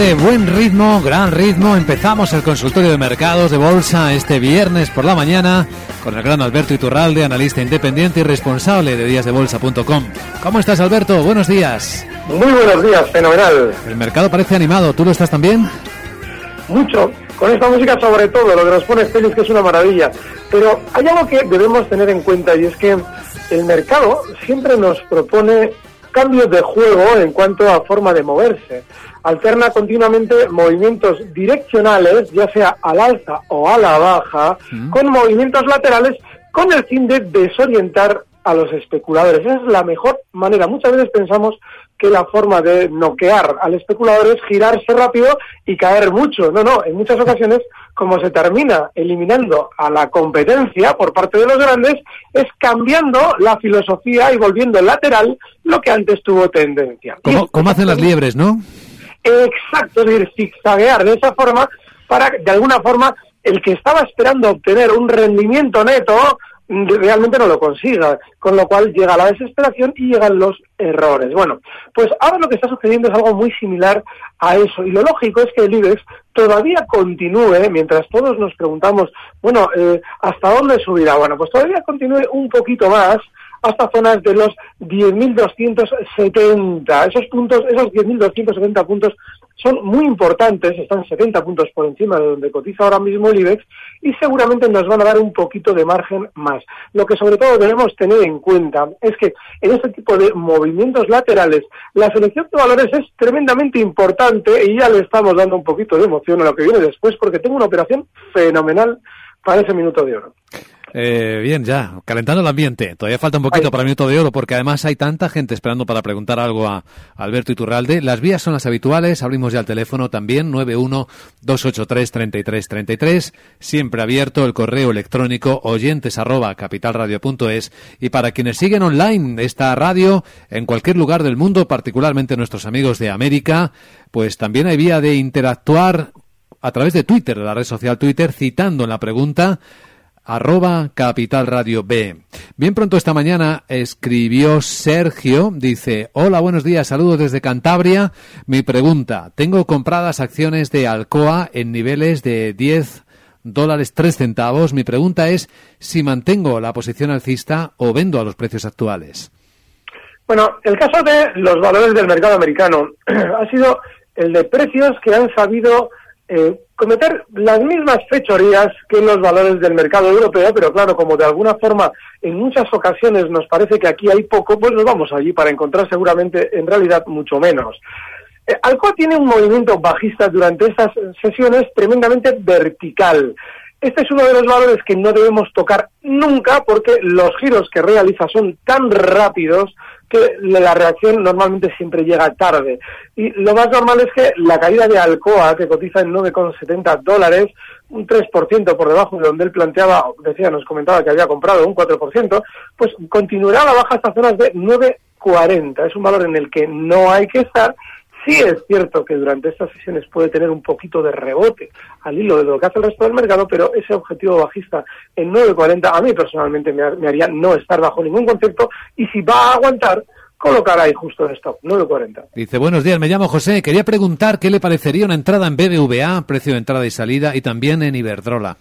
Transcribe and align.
Este 0.00 0.14
buen 0.14 0.46
ritmo, 0.46 1.02
gran 1.02 1.30
ritmo, 1.30 1.76
empezamos 1.76 2.32
el 2.32 2.42
consultorio 2.42 2.90
de 2.90 2.96
mercados 2.96 3.50
de 3.50 3.58
bolsa 3.58 4.14
este 4.14 4.38
viernes 4.38 4.88
por 4.88 5.04
la 5.04 5.14
mañana 5.14 5.66
con 6.02 6.16
el 6.16 6.22
gran 6.22 6.40
Alberto 6.40 6.72
Iturralde, 6.72 7.22
analista 7.22 7.60
independiente 7.60 8.20
y 8.20 8.22
responsable 8.22 8.96
de 8.96 9.04
díasdebolsa.com. 9.04 10.04
¿Cómo 10.42 10.58
estás, 10.58 10.80
Alberto? 10.80 11.22
Buenos 11.22 11.48
días. 11.48 12.06
Muy 12.28 12.50
buenos 12.50 12.82
días, 12.82 13.10
fenomenal. 13.10 13.74
El 13.86 13.96
mercado 13.96 14.30
parece 14.30 14.56
animado. 14.56 14.94
¿Tú 14.94 15.04
lo 15.04 15.10
estás 15.10 15.28
también? 15.28 15.68
Mucho. 16.68 17.12
Con 17.36 17.52
esta 17.52 17.68
música 17.68 18.00
sobre 18.00 18.26
todo, 18.28 18.56
lo 18.56 18.64
que 18.64 18.70
nos 18.70 18.84
pone 18.84 19.04
Félix, 19.04 19.34
que 19.34 19.42
es 19.42 19.50
una 19.50 19.60
maravilla. 19.60 20.10
Pero 20.50 20.80
hay 20.94 21.06
algo 21.08 21.26
que 21.26 21.44
debemos 21.44 21.86
tener 21.90 22.08
en 22.08 22.22
cuenta 22.22 22.56
y 22.56 22.64
es 22.64 22.76
que 22.78 22.96
el 23.50 23.64
mercado 23.66 24.22
siempre 24.46 24.78
nos 24.78 24.98
propone 25.10 25.72
cambios 26.10 26.50
de 26.50 26.60
juego 26.60 27.16
en 27.16 27.32
cuanto 27.32 27.68
a 27.68 27.82
forma 27.82 28.12
de 28.12 28.22
moverse. 28.22 28.84
Alterna 29.22 29.70
continuamente 29.70 30.48
movimientos 30.48 31.18
direccionales, 31.34 32.30
ya 32.30 32.50
sea 32.50 32.76
al 32.82 33.00
alza 33.00 33.40
o 33.48 33.68
a 33.68 33.76
la 33.76 33.98
baja, 33.98 34.58
con 34.90 35.10
movimientos 35.10 35.64
laterales 35.66 36.16
con 36.52 36.72
el 36.72 36.84
fin 36.84 37.06
de 37.06 37.20
desorientar 37.20 38.24
a 38.44 38.54
los 38.54 38.72
especuladores. 38.72 39.40
Esa 39.40 39.56
es 39.56 39.62
la 39.62 39.82
mejor 39.82 40.20
manera. 40.32 40.66
Muchas 40.66 40.92
veces 40.92 41.10
pensamos 41.10 41.58
que 41.98 42.08
la 42.08 42.24
forma 42.24 42.62
de 42.62 42.88
noquear 42.88 43.56
al 43.60 43.74
especulador 43.74 44.26
es 44.28 44.42
girarse 44.48 44.92
rápido 44.94 45.38
y 45.66 45.76
caer 45.76 46.10
mucho. 46.10 46.50
No, 46.50 46.64
no, 46.64 46.82
en 46.84 46.94
muchas 46.94 47.20
ocasiones, 47.20 47.60
como 48.00 48.18
se 48.18 48.30
termina 48.30 48.90
eliminando 48.94 49.68
a 49.76 49.90
la 49.90 50.08
competencia 50.08 50.94
por 50.94 51.12
parte 51.12 51.36
de 51.36 51.44
los 51.44 51.58
grandes, 51.58 51.96
es 52.32 52.46
cambiando 52.56 53.34
la 53.40 53.58
filosofía 53.58 54.32
y 54.32 54.38
volviendo 54.38 54.80
lateral 54.80 55.36
lo 55.64 55.82
que 55.82 55.90
antes 55.90 56.22
tuvo 56.22 56.48
tendencia. 56.48 57.18
¿Cómo, 57.52 57.68
hacen 57.68 57.86
las 57.86 58.00
liebres, 58.00 58.34
no? 58.34 58.58
Exacto, 59.22 60.00
es 60.00 60.06
decir, 60.06 60.32
zigzaguear 60.34 61.04
de 61.04 61.12
esa 61.12 61.34
forma 61.34 61.68
para, 62.08 62.30
de 62.30 62.50
alguna 62.50 62.80
forma, 62.80 63.14
el 63.42 63.60
que 63.60 63.72
estaba 63.72 64.00
esperando 64.00 64.48
obtener 64.48 64.92
un 64.92 65.06
rendimiento 65.06 65.84
neto 65.84 66.38
realmente 66.70 67.38
no 67.38 67.46
lo 67.48 67.58
consiga, 67.58 68.18
con 68.38 68.56
lo 68.56 68.66
cual 68.68 68.92
llega 68.92 69.16
la 69.16 69.32
desesperación 69.32 69.92
y 69.96 70.12
llegan 70.12 70.38
los 70.38 70.62
errores. 70.78 71.32
Bueno, 71.32 71.58
pues 71.92 72.08
ahora 72.20 72.38
lo 72.38 72.48
que 72.48 72.54
está 72.54 72.68
sucediendo 72.68 73.08
es 73.08 73.14
algo 73.14 73.34
muy 73.34 73.50
similar 73.52 74.04
a 74.38 74.56
eso 74.56 74.84
y 74.84 74.92
lo 74.92 75.02
lógico 75.02 75.40
es 75.40 75.48
que 75.54 75.64
el 75.64 75.74
IBEX 75.74 76.00
todavía 76.32 76.86
continúe, 76.88 77.68
mientras 77.70 78.08
todos 78.08 78.38
nos 78.38 78.54
preguntamos, 78.54 79.10
bueno, 79.42 79.68
eh, 79.76 80.00
¿hasta 80.20 80.54
dónde 80.54 80.78
subirá? 80.78 81.16
Bueno, 81.16 81.36
pues 81.36 81.50
todavía 81.50 81.82
continúe 81.82 82.22
un 82.30 82.48
poquito 82.48 82.88
más 82.88 83.18
hasta 83.62 83.90
zonas 83.92 84.22
de 84.22 84.34
los 84.34 84.54
10.270. 84.80 87.08
Esos 87.08 87.26
puntos, 87.26 87.64
esos 87.68 87.88
10.270 87.88 88.86
puntos 88.86 89.12
son 89.62 89.84
muy 89.84 90.04
importantes, 90.04 90.78
están 90.78 91.06
70 91.06 91.44
puntos 91.44 91.68
por 91.74 91.86
encima 91.86 92.18
de 92.18 92.26
donde 92.26 92.50
cotiza 92.50 92.84
ahora 92.84 92.98
mismo 92.98 93.28
el 93.28 93.40
IBEX 93.40 93.64
y 94.02 94.12
seguramente 94.14 94.68
nos 94.68 94.86
van 94.86 95.00
a 95.02 95.04
dar 95.04 95.18
un 95.18 95.32
poquito 95.32 95.72
de 95.72 95.84
margen 95.84 96.28
más. 96.34 96.62
Lo 96.92 97.06
que 97.06 97.16
sobre 97.16 97.36
todo 97.36 97.58
debemos 97.58 97.94
tener 97.96 98.22
en 98.22 98.38
cuenta 98.38 98.88
es 99.00 99.16
que 99.16 99.34
en 99.60 99.72
este 99.72 99.90
tipo 99.90 100.16
de 100.16 100.32
movimientos 100.32 101.08
laterales 101.08 101.62
la 101.94 102.10
selección 102.10 102.48
de 102.50 102.62
valores 102.62 102.88
es 102.92 103.06
tremendamente 103.16 103.78
importante 103.78 104.64
y 104.64 104.78
ya 104.78 104.88
le 104.88 105.00
estamos 105.00 105.36
dando 105.36 105.56
un 105.56 105.64
poquito 105.64 105.96
de 105.96 106.04
emoción 106.04 106.40
a 106.40 106.44
lo 106.44 106.54
que 106.54 106.64
viene 106.64 106.78
después 106.78 107.16
porque 107.20 107.38
tengo 107.38 107.56
una 107.56 107.66
operación 107.66 108.06
fenomenal 108.32 108.98
para 109.44 109.62
ese 109.62 109.74
minuto 109.74 110.04
de 110.04 110.16
oro. 110.16 110.34
Eh, 110.92 111.40
bien, 111.42 111.64
ya, 111.64 112.00
calentando 112.04 112.40
el 112.40 112.46
ambiente. 112.46 112.94
Todavía 112.96 113.18
falta 113.18 113.38
un 113.38 113.44
poquito 113.44 113.70
para 113.70 113.82
el 113.82 113.86
minuto 113.86 114.06
de 114.08 114.18
oro 114.18 114.32
porque 114.32 114.54
además 114.54 114.84
hay 114.84 114.96
tanta 114.96 115.28
gente 115.28 115.54
esperando 115.54 115.86
para 115.86 116.02
preguntar 116.02 116.40
algo 116.40 116.66
a 116.66 116.84
Alberto 117.16 117.52
Iturralde. 117.52 118.02
Las 118.02 118.20
vías 118.20 118.42
son 118.42 118.54
las 118.54 118.66
habituales, 118.66 119.22
abrimos 119.22 119.52
ya 119.52 119.60
el 119.60 119.66
teléfono 119.66 120.10
también, 120.10 120.52
912833333, 120.52 123.32
siempre 123.60 124.02
abierto 124.02 124.44
el 124.44 124.52
correo 124.52 124.90
electrónico 124.90 125.60
oyentes 125.62 126.18
arroba 126.18 126.56
capitalradio.es 126.56 127.70
y 128.00 128.08
para 128.10 128.32
quienes 128.32 128.58
siguen 128.58 128.82
online 128.82 129.44
esta 129.44 129.72
radio 129.76 130.24
en 130.50 130.66
cualquier 130.66 130.96
lugar 130.96 131.22
del 131.22 131.36
mundo, 131.36 131.68
particularmente 131.68 132.36
nuestros 132.36 132.66
amigos 132.66 132.98
de 132.98 133.10
América, 133.10 133.70
pues 134.10 134.36
también 134.36 134.66
hay 134.66 134.76
vía 134.76 135.00
de 135.00 135.14
interactuar 135.14 136.10
a 136.62 136.72
través 136.72 136.92
de 136.92 137.04
Twitter, 137.04 137.38
la 137.38 137.54
red 137.54 137.64
social 137.64 137.98
Twitter, 137.98 138.32
citando 138.32 138.84
en 138.84 138.90
la 138.90 139.00
pregunta 139.00 139.60
arroba 140.30 140.90
Capital 140.94 141.48
Radio 141.48 141.82
B. 141.82 142.16
Bien 142.56 142.72
pronto 142.72 142.96
esta 142.96 143.12
mañana 143.12 143.64
escribió 143.66 144.60
Sergio, 144.62 145.50
dice, 145.52 146.10
hola, 146.12 146.38
buenos 146.38 146.62
días, 146.62 146.86
saludos 146.86 147.18
desde 147.18 147.40
Cantabria. 147.40 148.12
Mi 148.46 148.62
pregunta, 148.62 149.32
tengo 149.34 149.66
compradas 149.66 150.20
acciones 150.20 150.70
de 150.70 150.86
Alcoa 150.86 151.50
en 151.52 151.72
niveles 151.72 152.22
de 152.22 152.52
10 152.52 153.04
dólares 153.42 153.92
3 153.92 154.16
centavos. 154.16 154.72
Mi 154.72 154.84
pregunta 154.84 155.28
es 155.30 155.50
si 155.80 156.04
mantengo 156.04 156.60
la 156.60 156.72
posición 156.72 157.10
alcista 157.10 157.72
o 157.76 157.92
vendo 157.92 158.20
a 158.20 158.24
los 158.24 158.36
precios 158.36 158.64
actuales. 158.64 159.32
Bueno, 160.28 160.48
el 160.62 160.78
caso 160.78 161.02
de 161.02 161.40
los 161.40 161.56
valores 161.60 161.92
del 161.92 162.06
mercado 162.06 162.36
americano 162.36 162.90
ha 163.06 163.50
sido 163.50 163.80
el 164.14 164.32
de 164.32 164.44
precios 164.44 164.92
que 165.02 165.12
han 165.12 165.28
sabido 165.34 165.90
eh, 166.28 166.56
cometer 166.80 167.24
las 167.34 167.60
mismas 167.60 167.98
fechorías 168.08 168.68
que 168.88 169.02
los 169.02 169.20
valores 169.20 169.60
del 169.60 169.74
mercado 169.74 170.08
europeo, 170.08 170.52
pero 170.54 170.72
claro, 170.72 170.96
como 170.96 171.14
de 171.14 171.26
alguna 171.26 171.54
forma 171.56 171.92
en 172.22 172.34
muchas 172.36 172.64
ocasiones 172.72 173.28
nos 173.28 173.46
parece 173.48 173.78
que 173.78 173.86
aquí 173.86 174.10
hay 174.10 174.22
poco, 174.22 174.58
pues 174.58 174.72
nos 174.72 174.84
vamos 174.84 175.12
allí 175.12 175.34
para 175.34 175.50
encontrar 175.50 175.86
seguramente 175.90 176.58
en 176.58 176.66
realidad 176.66 177.04
mucho 177.06 177.38
menos. 177.38 177.78
Eh, 178.46 178.56
Alcoa 178.62 178.94
tiene 178.94 179.16
un 179.16 179.26
movimiento 179.26 179.78
bajista 179.78 180.28
durante 180.28 180.70
estas 180.70 180.88
sesiones 181.20 181.64
tremendamente 181.74 182.34
vertical. 182.38 183.34
Este 183.78 184.02
es 184.02 184.10
uno 184.10 184.24
de 184.24 184.32
los 184.32 184.44
valores 184.44 184.78
que 184.86 184.96
no 184.96 185.12
debemos 185.12 185.52
tocar 185.52 185.88
nunca 186.02 186.64
porque 186.66 186.96
los 187.02 187.30
giros 187.40 187.68
que 187.70 187.82
realiza 187.82 188.26
son 188.32 188.58
tan 188.64 188.90
rápidos 188.90 189.74
que 190.10 190.36
la 190.42 190.74
reacción 190.74 191.22
normalmente 191.22 191.72
siempre 191.76 192.02
llega 192.02 192.34
tarde. 192.34 192.80
Y 193.14 193.30
lo 193.30 193.54
más 193.54 193.70
normal 193.70 194.00
es 194.00 194.12
que 194.12 194.32
la 194.38 194.58
caída 194.58 194.88
de 194.88 194.98
Alcoa, 194.98 195.56
que 195.56 195.68
cotiza 195.68 196.00
en 196.00 196.12
9,70 196.12 197.02
dólares, 197.02 197.46
un 197.88 198.06
3% 198.06 198.76
por 198.76 198.88
debajo 198.88 199.16
de 199.16 199.28
donde 199.28 199.44
él 199.44 199.52
planteaba, 199.52 200.04
decía, 200.24 200.50
nos 200.50 200.64
comentaba 200.64 201.04
que 201.04 201.10
había 201.10 201.28
comprado 201.28 201.66
un 201.66 201.74
4%, 201.74 202.42
pues 202.76 202.92
continuará 203.08 203.64
la 203.64 203.74
baja 203.74 203.94
hasta 203.94 204.12
zonas 204.12 204.36
de 204.36 204.52
9,40. 204.52 205.86
Es 205.86 205.94
un 205.94 206.02
valor 206.02 206.24
en 206.26 206.36
el 206.36 206.50
que 206.50 206.66
no 206.66 207.10
hay 207.10 207.28
que 207.28 207.40
estar 207.40 207.74
Sí 208.24 208.34
es 208.34 208.64
cierto 208.66 209.04
que 209.04 209.14
durante 209.14 209.48
estas 209.48 209.70
sesiones 209.72 210.04
puede 210.12 210.28
tener 210.28 210.50
un 210.50 210.62
poquito 210.62 211.02
de 211.02 211.10
rebote 211.12 211.70
al 212.02 212.18
hilo 212.18 212.36
de 212.36 212.44
lo 212.44 212.58
que 212.58 212.66
hace 212.66 212.78
el 212.78 212.84
resto 212.84 213.04
del 213.04 213.14
mercado, 213.14 213.48
pero 213.48 213.72
ese 213.74 213.94
objetivo 213.94 214.36
bajista 214.36 214.84
en 215.16 215.32
9.40 215.32 215.90
a 215.92 216.00
mí 216.02 216.12
personalmente 216.12 216.72
me, 216.72 216.82
haría 216.82 217.28
no 217.28 217.54
estar 217.54 217.80
bajo 217.80 218.02
ningún 218.02 218.26
concepto 218.26 218.68
y 218.96 219.06
si 219.06 219.22
va 219.22 219.34
a 219.34 219.54
aguantar, 219.54 220.04
colocar 220.36 220.78
ahí 220.78 220.92
justo 220.92 221.26
en 221.26 221.34
stop, 221.36 221.58
9.40. 221.62 222.26
Dice, 222.34 222.58
buenos 222.58 222.84
días, 222.84 222.98
me 222.98 223.08
llamo 223.08 223.28
José. 223.28 223.62
Quería 223.62 223.84
preguntar 223.84 224.38
qué 224.38 224.50
le 224.50 224.60
parecería 224.60 225.06
una 225.06 225.14
entrada 225.14 225.46
en 225.46 225.56
BBVA, 225.56 226.26
precio 226.26 226.52
de 226.52 226.58
entrada 226.58 226.84
y 226.84 226.90
salida, 226.90 227.34
y 227.34 227.40
también 227.40 227.82
en 227.82 227.94
Iberdrola. 227.94 228.56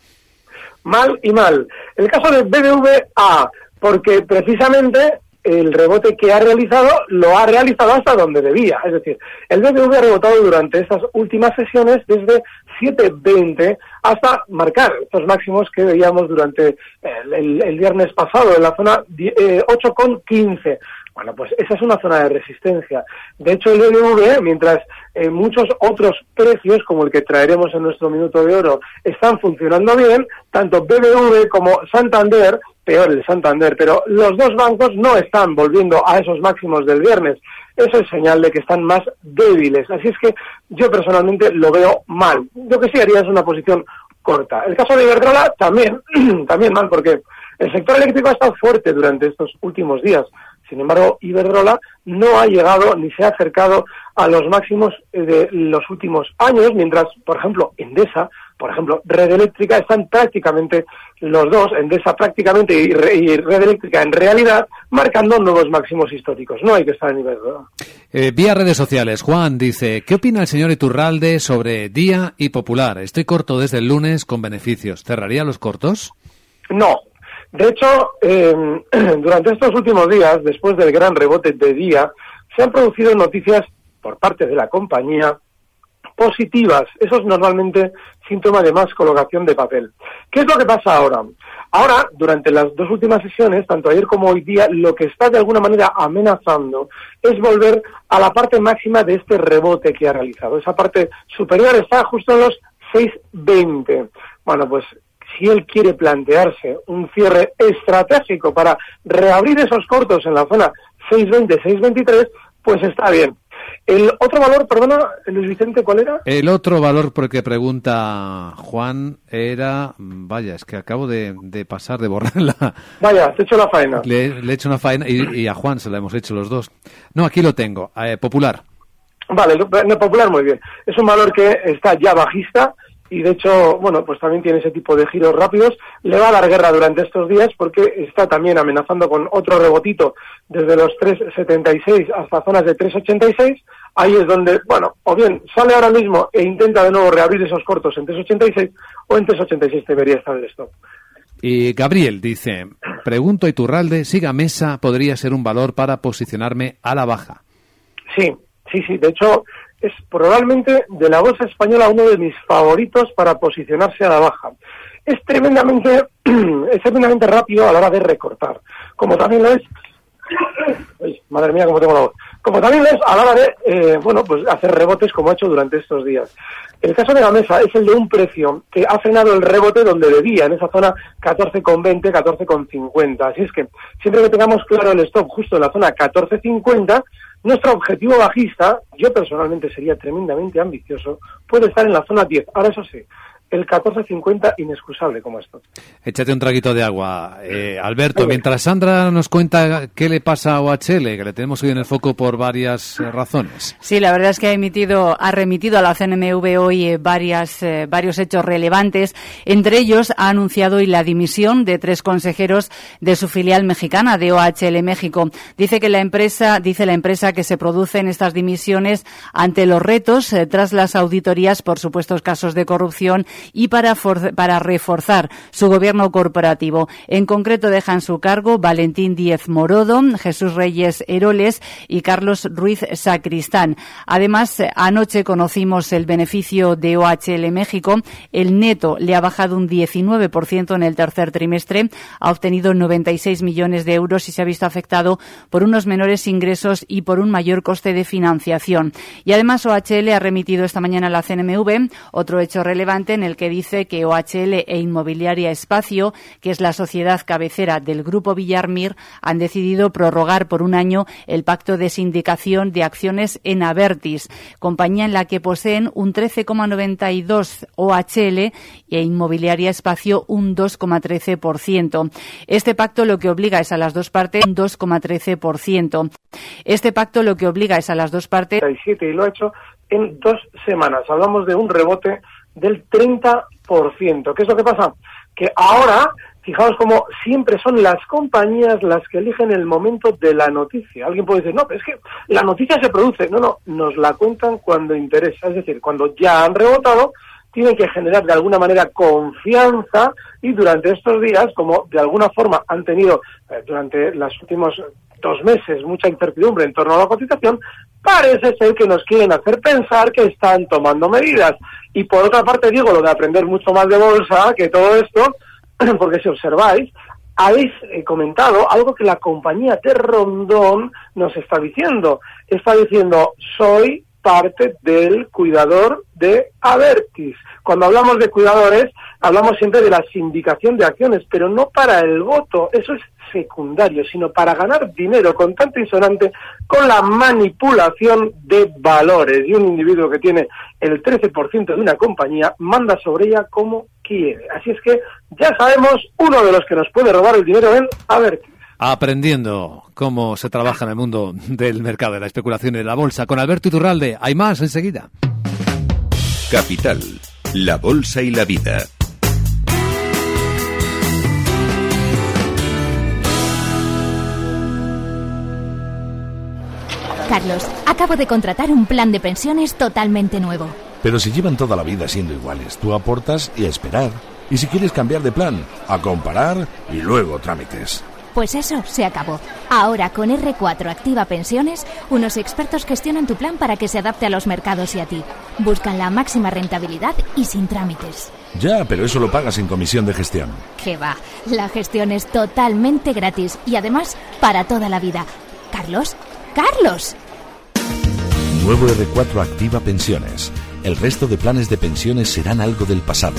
Mal 0.83 1.19
y 1.21 1.31
mal. 1.31 1.67
El 1.97 2.09
caso 2.09 2.31
de 2.31 2.43
BBVA, 2.43 3.51
porque 3.79 4.21
precisamente 4.21 5.19
el 5.49 5.73
rebote 5.73 6.15
que 6.15 6.31
ha 6.31 6.39
realizado 6.39 6.89
lo 7.07 7.37
ha 7.37 7.45
realizado 7.45 7.93
hasta 7.93 8.15
donde 8.15 8.41
debía. 8.41 8.79
Es 8.85 8.93
decir, 8.93 9.17
el 9.49 9.61
BBV 9.61 9.95
ha 9.95 10.01
rebotado 10.01 10.43
durante 10.43 10.79
estas 10.79 11.01
últimas 11.13 11.55
sesiones 11.55 11.99
desde 12.07 12.43
7.20 12.79 13.77
hasta 14.03 14.43
marcar 14.49 14.93
estos 15.01 15.25
máximos 15.25 15.69
que 15.75 15.83
veíamos 15.83 16.29
durante 16.29 16.77
el, 17.01 17.79
viernes 17.79 18.13
pasado 18.13 18.55
en 18.55 18.61
la 18.61 18.75
zona 18.75 19.03
8.15. 19.07 20.77
Bueno, 21.19 21.35
pues 21.35 21.53
esa 21.57 21.73
es 21.73 21.81
una 21.81 21.99
zona 21.99 22.23
de 22.23 22.29
resistencia. 22.29 23.03
De 23.37 23.51
hecho, 23.51 23.73
el 23.73 23.79
BBV, 23.79 24.41
mientras 24.41 24.79
eh, 25.13 25.29
muchos 25.29 25.65
otros 25.81 26.13
precios, 26.33 26.81
como 26.85 27.03
el 27.03 27.11
que 27.11 27.23
traeremos 27.23 27.73
en 27.73 27.83
nuestro 27.83 28.09
minuto 28.09 28.41
de 28.41 28.55
oro, 28.55 28.79
están 29.03 29.37
funcionando 29.37 29.97
bien, 29.97 30.25
tanto 30.49 30.85
BBV 30.85 31.49
como 31.49 31.77
Santander 31.91 32.57
peor 32.85 33.11
el 33.11 33.25
Santander, 33.25 33.75
pero 33.77 34.01
los 34.07 34.37
dos 34.37 34.55
bancos 34.55 34.95
no 34.95 35.17
están 35.17 35.55
volviendo 35.55 36.01
a 36.07 36.19
esos 36.19 36.39
máximos 36.39 36.85
del 36.85 37.01
viernes. 37.01 37.37
Eso 37.75 37.99
es 37.99 38.09
señal 38.09 38.41
de 38.41 38.49
que 38.49 38.59
están 38.59 38.81
más 38.81 39.01
débiles. 39.21 39.91
Así 39.91 40.07
es 40.07 40.17
que 40.19 40.33
yo 40.69 40.89
personalmente 40.89 41.51
lo 41.51 41.69
veo 41.69 42.03
mal. 42.07 42.47
Yo 42.55 42.79
que 42.79 42.89
sí 42.89 43.01
haría 43.01 43.19
es 43.19 43.27
una 43.27 43.43
posición 43.43 43.83
corta. 44.21 44.63
El 44.65 44.77
caso 44.77 44.95
de 44.95 45.03
Iberdrola 45.03 45.53
también, 45.57 46.01
también 46.47 46.71
mal, 46.71 46.87
porque 46.87 47.21
el 47.59 47.71
sector 47.73 47.97
eléctrico 47.97 48.29
ha 48.29 48.33
estado 48.33 48.55
fuerte 48.55 48.93
durante 48.93 49.27
estos 49.27 49.51
últimos 49.61 50.01
días. 50.01 50.25
Sin 50.69 50.79
embargo, 50.79 51.17
Iberdrola 51.21 51.79
no 52.05 52.39
ha 52.39 52.45
llegado 52.45 52.95
ni 52.95 53.11
se 53.11 53.25
ha 53.25 53.29
acercado 53.29 53.85
a 54.15 54.27
los 54.27 54.47
máximos 54.47 54.93
de 55.11 55.49
los 55.51 55.89
últimos 55.89 56.27
años, 56.37 56.73
mientras, 56.75 57.05
por 57.25 57.37
ejemplo, 57.37 57.73
Endesa 57.77 58.29
por 58.59 58.71
ejemplo, 58.71 59.01
red 59.05 59.31
eléctrica, 59.31 59.77
están 59.77 60.09
prácticamente 60.09 60.85
los 61.21 61.49
dos, 61.49 61.71
Endesa 61.79 62.13
prácticamente 62.13 62.73
y, 62.73 62.87
red 62.91 63.63
eléctrica 63.63 64.01
en 64.01 64.11
realidad, 64.11 64.67
marcando 64.89 65.39
nuevos 65.39 65.69
máximos 65.69 66.11
históricos. 66.11 66.59
No 66.61 66.75
hay 66.75 66.83
que 66.83 66.91
estar 66.91 67.09
a 67.09 67.13
nivel. 67.13 67.37
Eh, 68.11 68.31
vía 68.35 68.53
redes 68.53 68.75
sociales, 68.75 69.21
Juan 69.21 69.57
dice, 69.57 70.03
¿qué 70.05 70.15
opina 70.15 70.41
el 70.41 70.47
señor 70.47 70.71
Iturralde 70.71 71.39
sobre 71.39 71.87
Día 71.87 72.33
y 72.37 72.49
Popular? 72.49 72.97
Estoy 72.97 73.23
corto 73.23 73.57
desde 73.57 73.77
el 73.77 73.87
lunes 73.87 74.25
con 74.25 74.41
beneficios. 74.41 75.05
¿Cerraría 75.05 75.45
los 75.45 75.57
cortos? 75.57 76.11
No. 76.69 76.99
De 77.51 77.67
hecho, 77.69 78.11
em, 78.21 78.83
durante 79.21 79.53
estos 79.53 79.73
últimos 79.73 80.07
días, 80.09 80.43
después 80.43 80.77
del 80.77 80.91
gran 80.91 81.15
rebote 81.15 81.53
de 81.53 81.73
Día, 81.73 82.11
se 82.55 82.63
han 82.63 82.71
producido 82.71 83.13
noticias 83.15 83.65
por 84.01 84.17
parte 84.17 84.45
de 84.45 84.55
la 84.55 84.67
compañía 84.67 85.37
positivas. 86.15 86.83
Eso 86.99 87.17
es 87.17 87.25
normalmente 87.25 87.93
síntoma 88.27 88.61
de 88.61 88.73
más 88.73 88.93
colocación 88.93 89.45
de 89.45 89.55
papel. 89.55 89.91
¿Qué 90.29 90.41
es 90.41 90.45
lo 90.45 90.57
que 90.57 90.65
pasa 90.65 90.97
ahora? 90.97 91.23
Ahora, 91.71 92.09
durante 92.11 92.51
las 92.51 92.75
dos 92.75 92.89
últimas 92.89 93.21
sesiones, 93.21 93.65
tanto 93.65 93.89
ayer 93.89 94.05
como 94.05 94.27
hoy 94.27 94.41
día, 94.41 94.67
lo 94.69 94.93
que 94.93 95.05
está 95.05 95.29
de 95.29 95.37
alguna 95.37 95.59
manera 95.59 95.93
amenazando 95.95 96.89
es 97.21 97.39
volver 97.39 97.81
a 98.09 98.19
la 98.19 98.31
parte 98.31 98.59
máxima 98.59 99.03
de 99.03 99.15
este 99.15 99.37
rebote 99.37 99.93
que 99.93 100.07
ha 100.07 100.13
realizado. 100.13 100.57
Esa 100.57 100.75
parte 100.75 101.09
superior 101.27 101.75
está 101.75 102.03
justo 102.05 102.33
en 102.33 102.39
los 102.41 102.59
6.20. 102.93 104.09
Bueno, 104.43 104.67
pues 104.67 104.83
si 105.39 105.45
él 105.45 105.65
quiere 105.65 105.93
plantearse 105.93 106.77
un 106.87 107.09
cierre 107.13 107.53
estratégico 107.57 108.53
para 108.53 108.77
reabrir 109.05 109.59
esos 109.59 109.85
cortos 109.87 110.25
en 110.25 110.33
la 110.33 110.45
zona 110.45 110.71
6.20, 111.09 111.61
6.23, 111.63 112.29
pues 112.61 112.83
está 112.83 113.09
bien. 113.09 113.35
El 113.85 114.11
otro 114.19 114.39
valor, 114.39 114.67
perdona, 114.67 114.99
Luis 115.25 115.49
Vicente, 115.49 115.83
¿cuál 115.83 115.99
era? 115.99 116.21
El 116.25 116.47
otro 116.47 116.79
valor 116.79 117.11
por 117.11 117.23
el 117.23 117.29
que 117.29 117.41
pregunta 117.41 118.53
Juan 118.57 119.17
era, 119.29 119.95
vaya, 119.97 120.55
es 120.55 120.63
que 120.63 120.75
acabo 120.75 121.07
de, 121.07 121.33
pasar, 121.67 121.99
de 121.99 122.07
borrarla. 122.07 122.55
Vaya, 123.01 123.33
te 123.33 123.41
he 123.41 123.45
hecho 123.45 123.57
la 123.57 123.67
faena. 123.69 124.01
Le, 124.03 124.27
he 124.27 124.53
hecho 124.53 124.69
una 124.69 124.77
faena 124.77 125.07
y, 125.07 125.47
a 125.47 125.53
Juan 125.55 125.79
se 125.79 125.89
la 125.89 125.97
hemos 125.97 126.13
hecho 126.13 126.35
los 126.35 126.49
dos. 126.49 126.69
No, 127.15 127.25
aquí 127.25 127.41
lo 127.41 127.55
tengo, 127.55 127.91
eh, 127.95 128.17
popular. 128.17 128.61
Vale, 129.29 129.57
popular 129.97 130.29
muy 130.29 130.43
bien. 130.43 130.59
Es 130.85 130.97
un 130.97 131.05
valor 131.05 131.31
que 131.33 131.59
está 131.65 131.97
ya 131.99 132.13
bajista, 132.13 132.75
y 133.09 133.21
de 133.21 133.31
hecho, 133.31 133.77
bueno, 133.77 134.05
pues 134.05 134.19
también 134.19 134.43
tiene 134.43 134.59
ese 134.59 134.71
tipo 134.71 134.95
de 134.95 135.07
giros 135.07 135.33
rápidos. 135.33 135.77
Le 136.03 136.19
va 136.19 136.29
a 136.29 136.31
dar 136.33 136.47
guerra 136.47 136.71
durante 136.71 137.01
estos 137.01 137.27
días 137.27 137.49
porque 137.57 137.81
está 137.97 138.27
también 138.27 138.57
amenazando 138.57 139.09
con 139.09 139.27
otro 139.31 139.59
rebotito 139.59 140.15
desde 140.47 140.75
los 140.75 140.91
3,76 140.99 142.11
hasta 142.15 142.43
zonas 142.43 142.65
de 142.65 142.77
3,86. 142.77 143.61
Ahí 143.95 144.15
es 144.15 144.27
donde, 144.27 144.59
bueno, 144.67 144.95
o 145.03 145.15
bien 145.15 145.41
sale 145.55 145.73
ahora 145.73 145.89
mismo 145.89 146.29
e 146.31 146.43
intenta 146.43 146.83
de 146.83 146.91
nuevo 146.91 147.11
reabrir 147.11 147.41
esos 147.41 147.63
cortos 147.63 147.97
en 147.97 148.05
3,86 148.05 148.71
o 149.07 149.17
en 149.17 149.25
3,86 149.25 149.85
debería 149.87 150.15
estar 150.15 150.35
el 150.35 150.45
stop. 150.45 150.69
Y 151.41 151.73
Gabriel 151.73 152.19
dice, 152.19 152.67
pregunto 153.05 153.45
a 153.45 153.49
Iturralde, 153.49 154.03
siga 154.05 154.33
mesa 154.33 154.77
podría 154.79 155.15
ser 155.15 155.33
un 155.33 155.43
valor 155.43 155.73
para 155.73 155.97
posicionarme 155.97 156.75
a 156.81 156.95
la 156.95 157.05
baja. 157.05 157.43
Sí, 158.15 158.33
sí, 158.71 158.83
sí. 158.85 158.97
De 158.97 159.09
hecho, 159.09 159.45
es 159.81 159.93
probablemente 160.09 160.85
de 160.87 161.09
la 161.09 161.21
bolsa 161.21 161.45
española 161.45 161.89
uno 161.89 162.03
de 162.03 162.17
mis 162.17 162.35
favoritos 162.47 163.11
para 163.13 163.39
posicionarse 163.39 164.05
a 164.05 164.09
la 164.09 164.19
baja. 164.19 164.51
Es 165.05 165.23
tremendamente, 165.25 166.07
es 166.71 166.81
tremendamente 166.81 167.27
rápido 167.27 167.67
a 167.67 167.71
la 167.71 167.79
hora 167.79 167.89
de 167.89 167.99
recortar, 167.99 168.59
como 168.95 169.17
también 169.17 169.43
lo 169.43 169.49
es, 169.49 169.61
madre 171.29 171.53
mía, 171.53 171.65
cómo 171.65 171.79
tengo 171.79 171.93
la 171.93 171.99
voz, 172.01 172.11
como 172.41 172.61
también 172.61 172.83
lo 172.83 172.89
es 172.89 172.99
a 173.05 173.15
la 173.15 173.23
hora 173.23 173.33
de, 173.35 173.55
eh, 173.65 173.97
bueno, 174.01 174.23
pues 174.23 174.45
hacer 174.47 174.71
rebotes 174.71 175.11
como 175.11 175.29
ha 175.29 175.33
hecho 175.33 175.47
durante 175.47 175.77
estos 175.77 176.05
días. 176.05 176.35
El 176.81 176.95
caso 176.95 177.13
de 177.13 177.21
la 177.21 177.31
mesa 177.31 177.59
es 177.61 177.73
el 177.75 177.85
de 177.85 177.93
un 177.93 178.07
precio 178.07 178.63
que 178.71 178.85
ha 178.87 178.99
frenado 178.99 179.33
el 179.33 179.41
rebote 179.41 179.83
donde 179.83 180.09
debía, 180.09 180.45
en 180.45 180.53
esa 180.53 180.69
zona 180.69 180.93
14,20, 181.21 182.01
14,50. 182.01 183.31
Así 183.31 183.41
es 183.41 183.51
que 183.51 183.67
siempre 184.01 184.23
que 184.23 184.29
tengamos 184.29 184.63
claro 184.65 184.91
el 184.91 185.01
stop 185.01 185.27
justo 185.27 185.57
en 185.57 185.63
la 185.63 185.71
zona 185.71 185.93
14,50, 185.93 187.03
nuestro 187.43 187.73
objetivo 187.73 188.17
bajista, 188.17 188.81
yo 188.97 189.13
personalmente 189.13 189.69
sería 189.73 189.95
tremendamente 189.95 190.59
ambicioso, 190.59 191.19
puede 191.47 191.67
estar 191.67 191.85
en 191.85 191.93
la 191.93 192.05
zona 192.05 192.25
10. 192.25 192.47
Ahora 192.53 192.69
eso 192.69 192.83
sí, 192.83 193.01
el 193.51 193.65
14.50 193.65 194.53
inexcusable 194.57 195.21
como 195.21 195.39
esto. 195.39 195.61
Échate 196.03 196.31
un 196.31 196.39
traguito 196.39 196.73
de 196.73 196.83
agua. 196.83 197.39
Eh, 197.43 197.79
Alberto, 197.81 198.27
mientras 198.27 198.61
Sandra 198.61 199.09
nos 199.11 199.29
cuenta 199.29 199.87
qué 199.87 200.07
le 200.07 200.21
pasa 200.21 200.55
a 200.55 200.61
OHL, 200.61 200.77
que 201.17 201.23
le 201.23 201.33
tenemos 201.33 201.63
hoy 201.63 201.71
en 201.71 201.79
el 201.79 201.85
foco 201.85 202.13
por 202.13 202.37
varias 202.37 202.99
eh, 202.99 203.11
razones. 203.11 203.75
Sí, 203.79 203.99
la 203.99 204.11
verdad 204.11 204.29
es 204.29 204.39
que 204.39 204.47
ha 204.47 204.51
emitido, 204.51 205.19
ha 205.19 205.31
remitido 205.31 205.79
a 205.79 205.81
la 205.81 205.95
CNMV 205.95 206.59
hoy 206.59 206.85
eh, 206.85 206.97
varias, 206.97 207.65
varios 207.87 208.19
hechos 208.19 208.45
relevantes. 208.45 209.15
Entre 209.45 209.77
ellos 209.77 210.13
ha 210.17 210.29
anunciado 210.29 210.77
hoy 210.77 210.85
la 210.85 211.03
dimisión 211.03 211.65
de 211.65 211.79
tres 211.79 212.03
consejeros 212.03 212.69
de 213.01 213.15
su 213.15 213.27
filial 213.27 213.63
mexicana 213.63 214.17
de 214.17 214.31
OHL 214.31 214.83
México. 214.83 215.29
Dice 215.57 215.79
que 215.79 215.89
la 215.89 215.99
empresa, 215.99 216.59
dice 216.59 216.85
la 216.85 216.93
empresa 216.93 217.33
que 217.33 217.43
se 217.43 217.57
producen 217.57 218.07
estas 218.07 218.33
dimisiones 218.33 219.05
ante 219.33 219.65
los 219.65 219.81
retos 219.81 220.35
tras 220.49 220.73
las 220.73 220.95
auditorías 220.95 221.61
por 221.61 221.79
supuestos 221.79 222.21
casos 222.21 222.53
de 222.53 222.65
corrupción 222.65 223.25
y 223.53 223.67
para, 223.67 223.95
para 224.35 224.59
reforzar 224.59 225.29
su 225.51 225.67
gobierno 225.67 226.11
corporativo. 226.11 226.87
En 227.07 227.25
concreto 227.25 227.69
dejan 227.69 228.01
su 228.01 228.19
cargo 228.19 228.57
Valentín 228.57 229.15
Díez 229.15 229.49
Morodo, 229.49 230.01
Jesús 230.17 230.55
Reyes 230.55 231.03
Heroles 231.07 231.61
y 231.87 232.01
Carlos 232.01 232.47
Ruiz 232.51 232.85
Sacristán. 232.93 233.75
Además, 234.05 234.61
anoche 234.75 235.23
conocimos 235.23 235.91
el 235.93 236.05
beneficio 236.05 236.75
de 236.75 236.97
OHL 236.97 237.51
México. 237.51 237.95
El 238.31 238.59
neto 238.59 238.97
le 238.99 239.15
ha 239.15 239.21
bajado 239.21 239.57
un 239.57 239.67
19% 239.67 240.75
en 240.75 240.83
el 240.83 240.95
tercer 240.95 241.31
trimestre, 241.31 241.89
ha 242.19 242.31
obtenido 242.31 242.73
96 242.73 243.43
millones 243.43 243.85
de 243.85 243.93
euros 243.93 244.27
y 244.29 244.31
se 244.31 244.41
ha 244.41 244.45
visto 244.45 244.65
afectado 244.65 245.19
por 245.49 245.63
unos 245.63 245.85
menores 245.85 246.27
ingresos 246.27 246.85
y 246.87 247.01
por 247.01 247.19
un 247.19 247.31
mayor 247.31 247.63
coste 247.63 247.93
de 247.93 248.03
financiación. 248.03 248.93
Y 249.25 249.33
además 249.33 249.65
OHL 249.65 250.09
ha 250.09 250.19
remitido 250.19 250.65
esta 250.65 250.81
mañana 250.81 251.07
a 251.07 251.09
la 251.09 251.23
CNMV 251.23 251.89
otro 252.11 252.39
hecho 252.39 252.63
relevante 252.63 253.13
que 253.35 253.49
dice 253.49 253.87
que 253.87 254.05
OHL 254.05 254.65
e 254.67 254.77
Inmobiliaria 254.79 255.51
Espacio, 255.51 256.13
que 256.41 256.51
es 256.51 256.61
la 256.61 256.73
sociedad 256.73 257.21
cabecera 257.25 257.79
del 257.79 258.03
grupo 258.03 258.35
Villarmir, 258.35 258.95
han 259.21 259.39
decidido 259.39 259.91
prorrogar 259.91 260.47
por 260.47 260.61
un 260.61 260.73
año 260.73 261.05
el 261.27 261.43
pacto 261.43 261.77
de 261.77 261.89
sindicación 261.89 262.71
de 262.71 262.83
acciones 262.83 263.39
en 263.43 263.63
Avertis, 263.63 264.29
compañía 264.59 265.05
en 265.05 265.13
la 265.13 265.25
que 265.25 265.41
poseen 265.41 265.89
un 265.93 266.13
13,92 266.13 267.67
OHL 267.75 268.51
e 268.89 269.01
Inmobiliaria 269.01 269.69
Espacio 269.69 270.25
un 270.27 270.55
2,13%. 270.55 272.11
Este 272.47 272.75
pacto 272.75 273.05
lo 273.05 273.19
que 273.19 273.29
obliga 273.29 273.59
es 273.59 273.71
a 273.71 273.77
las 273.77 273.93
dos 273.93 274.09
partes 274.09 274.45
un 274.45 274.55
2,13%. 274.55 276.11
Este 276.65 276.91
pacto 276.91 277.23
lo 277.23 277.35
que 277.35 277.47
obliga 277.47 277.77
es 277.77 277.89
a 277.89 277.95
las 277.95 278.11
dos 278.11 278.27
partes 278.27 278.61
y 278.85 279.13
lo 279.13 279.23
ha 279.23 279.29
hecho 279.29 279.51
en 279.89 280.19
dos 280.19 280.37
semanas. 280.65 281.03
Hablamos 281.09 281.45
de 281.45 281.55
un 281.55 281.69
rebote 281.69 282.21
del 282.55 282.87
30%. 282.89 284.33
¿Qué 284.33 284.43
es 284.43 284.49
lo 284.49 284.55
que 284.55 284.63
pasa? 284.63 284.93
Que 285.35 285.51
ahora, 285.55 286.11
fijaos 286.41 286.75
como 286.77 287.05
siempre 287.23 287.57
son 287.59 287.81
las 287.81 288.03
compañías 288.07 288.81
las 288.83 289.07
que 289.07 289.19
eligen 289.19 289.51
el 289.51 289.65
momento 289.65 290.11
de 290.19 290.33
la 290.33 290.47
noticia. 290.47 291.05
Alguien 291.05 291.25
puede 291.25 291.41
decir, 291.41 291.55
no, 291.55 291.67
pero 291.67 291.79
es 291.79 291.85
que 291.85 291.99
la 292.27 292.43
noticia 292.43 292.77
se 292.81 292.89
produce. 292.89 293.29
No, 293.29 293.39
no, 293.39 293.57
nos 293.65 293.95
la 293.97 294.13
cuentan 294.13 294.57
cuando 294.57 294.95
interesa. 294.95 295.47
Es 295.47 295.55
decir, 295.55 295.79
cuando 295.79 296.15
ya 296.15 296.43
han 296.43 296.55
rebotado, 296.55 297.13
tienen 297.51 297.75
que 297.75 297.87
generar 297.89 298.23
de 298.25 298.33
alguna 298.33 298.59
manera 298.59 298.85
confianza 298.87 300.13
y 300.41 300.53
durante 300.53 300.91
estos 300.91 301.21
días, 301.21 301.47
como 301.55 301.87
de 301.91 301.99
alguna 301.99 302.29
forma 302.29 302.63
han 302.67 302.83
tenido 302.83 303.21
eh, 303.49 303.63
durante 303.65 304.13
los 304.15 304.33
últimos 304.41 304.81
dos 305.21 305.43
meses 305.43 305.83
mucha 305.83 306.07
incertidumbre 306.07 306.65
en 306.65 306.73
torno 306.73 306.93
a 306.93 306.99
la 306.99 307.07
cotización, 307.07 307.59
parece 308.01 308.55
ser 308.57 308.73
que 308.73 308.87
nos 308.87 309.03
quieren 309.03 309.33
hacer 309.33 309.59
pensar 309.59 310.11
que 310.11 310.23
están 310.23 310.67
tomando 310.67 311.09
medidas. 311.09 311.55
Y 311.93 312.05
por 312.05 312.23
otra 312.25 312.43
parte 312.43 312.71
digo 312.71 312.91
lo 312.91 313.01
de 313.01 313.11
aprender 313.11 313.45
mucho 313.45 313.71
más 313.73 313.87
de 313.87 313.97
bolsa 313.97 314.53
que 314.55 314.69
todo 314.69 314.95
esto, 314.95 315.35
porque 315.99 316.21
si 316.21 316.29
observáis, 316.29 316.91
habéis 317.35 317.71
eh, 317.83 318.03
comentado 318.03 318.69
algo 318.69 318.93
que 318.93 319.03
la 319.03 319.15
compañía 319.15 319.79
de 319.81 319.93
Rondón 319.93 320.91
nos 321.15 321.35
está 321.37 321.59
diciendo. 321.59 322.19
Está 322.47 322.75
diciendo, 322.75 323.33
soy 323.57 324.05
parte 324.21 324.75
del 324.81 325.27
cuidador 325.27 326.05
de 326.15 326.51
Avertis. 326.61 327.35
Cuando 327.63 327.85
hablamos 327.85 328.17
de 328.19 328.29
cuidadores, 328.29 328.91
hablamos 329.19 329.57
siempre 329.57 329.81
de 329.81 329.89
la 329.89 330.03
sindicación 330.11 330.77
de 330.77 330.85
acciones, 330.85 331.25
pero 331.29 331.49
no 331.49 331.69
para 331.69 331.99
el 331.99 332.21
voto, 332.23 332.69
eso 332.73 332.93
es 332.93 333.01
secundario, 333.31 334.03
sino 334.05 334.31
para 334.31 334.55
ganar 334.55 334.91
dinero 334.93 335.33
con 335.33 335.53
tanto 335.53 335.79
insonante 335.79 336.31
con 336.65 336.87
la 336.87 337.01
manipulación 337.01 338.33
de 338.43 338.71
valores. 338.79 339.47
Y 339.47 339.53
un 339.53 339.67
individuo 339.67 340.09
que 340.09 340.19
tiene 340.19 340.47
el 340.79 341.03
13% 341.03 341.65
de 341.65 341.81
una 341.81 341.95
compañía 341.95 342.55
manda 342.57 342.97
sobre 343.03 343.27
ella 343.27 343.45
como 343.49 343.87
quiere. 344.03 344.47
Así 344.49 344.71
es 344.71 344.81
que 344.81 344.99
ya 345.39 345.55
sabemos 345.57 346.11
uno 346.17 346.43
de 346.43 346.51
los 346.51 346.65
que 346.65 346.75
nos 346.75 346.89
puede 346.91 347.13
robar 347.13 347.35
el 347.35 347.45
dinero 347.45 347.75
en 347.75 347.87
Avertis 348.07 348.58
aprendiendo 348.79 349.83
cómo 349.93 350.37
se 350.37 350.49
trabaja 350.49 350.85
en 350.85 350.91
el 350.91 350.95
mundo 350.95 351.33
del 351.47 351.83
mercado 351.83 352.13
de 352.13 352.21
la 352.21 352.27
especulación 352.27 352.75
y 352.75 352.79
de 352.79 352.85
la 352.85 352.95
bolsa. 352.95 353.25
Con 353.25 353.37
Alberto 353.37 353.67
Iturralde, 353.67 354.17
hay 354.19 354.33
más 354.33 354.61
enseguida. 354.61 355.09
Capital, 356.49 357.01
la 357.53 357.77
bolsa 357.77 358.21
y 358.23 358.31
la 358.31 358.45
vida. 358.45 358.83
Carlos, 367.27 367.63
acabo 367.85 368.15
de 368.15 368.25
contratar 368.25 368.71
un 368.71 368.87
plan 368.87 369.11
de 369.11 369.19
pensiones 369.19 369.75
totalmente 369.75 370.39
nuevo. 370.39 370.67
Pero 371.03 371.19
si 371.19 371.31
llevan 371.31 371.57
toda 371.57 371.75
la 371.75 371.83
vida 371.83 372.07
siendo 372.07 372.33
iguales, 372.33 372.77
tú 372.79 372.93
aportas 372.93 373.51
y 373.55 373.65
a 373.65 373.69
esperar. 373.69 374.09
Y 374.49 374.57
si 374.57 374.65
quieres 374.65 374.91
cambiar 374.91 375.21
de 375.21 375.31
plan, 375.31 375.63
a 375.87 375.99
comparar 375.99 376.67
y 376.91 377.01
luego 377.01 377.37
trámites. 377.37 378.03
Pues 378.39 378.55
eso 378.55 378.81
se 378.87 379.03
acabó. 379.03 379.37
Ahora 379.69 380.11
con 380.11 380.29
R4 380.29 380.89
Activa 380.89 381.25
Pensiones, 381.25 381.85
unos 382.09 382.37
expertos 382.37 382.85
gestionan 382.85 383.27
tu 383.27 383.35
plan 383.35 383.57
para 383.57 383.75
que 383.75 383.89
se 383.89 383.99
adapte 383.99 384.25
a 384.25 384.29
los 384.29 384.47
mercados 384.47 384.95
y 384.95 385.01
a 385.01 385.05
ti. 385.05 385.21
Buscan 385.57 385.97
la 385.97 386.09
máxima 386.09 386.49
rentabilidad 386.49 387.15
y 387.35 387.43
sin 387.43 387.67
trámites. 387.67 388.31
Ya, 388.57 388.85
pero 388.85 389.03
eso 389.03 389.19
lo 389.19 389.29
pagas 389.29 389.55
sin 389.55 389.67
comisión 389.67 390.05
de 390.05 390.13
gestión. 390.13 390.51
Que 390.81 390.95
va, 390.95 391.17
la 391.47 391.67
gestión 391.67 392.13
es 392.13 392.27
totalmente 392.27 393.11
gratis 393.11 393.59
y 393.65 393.75
además 393.75 394.15
para 394.39 394.63
toda 394.63 394.87
la 394.87 395.01
vida. 395.01 395.25
Carlos, 395.69 396.15
Carlos. 396.55 397.17
Nuevo 398.63 398.87
R4 398.87 399.41
Activa 399.41 399.81
Pensiones. 399.81 400.53
El 400.83 400.95
resto 400.95 401.27
de 401.27 401.37
planes 401.37 401.69
de 401.69 401.75
pensiones 401.75 402.29
serán 402.29 402.61
algo 402.61 402.85
del 402.85 403.01
pasado. 403.01 403.35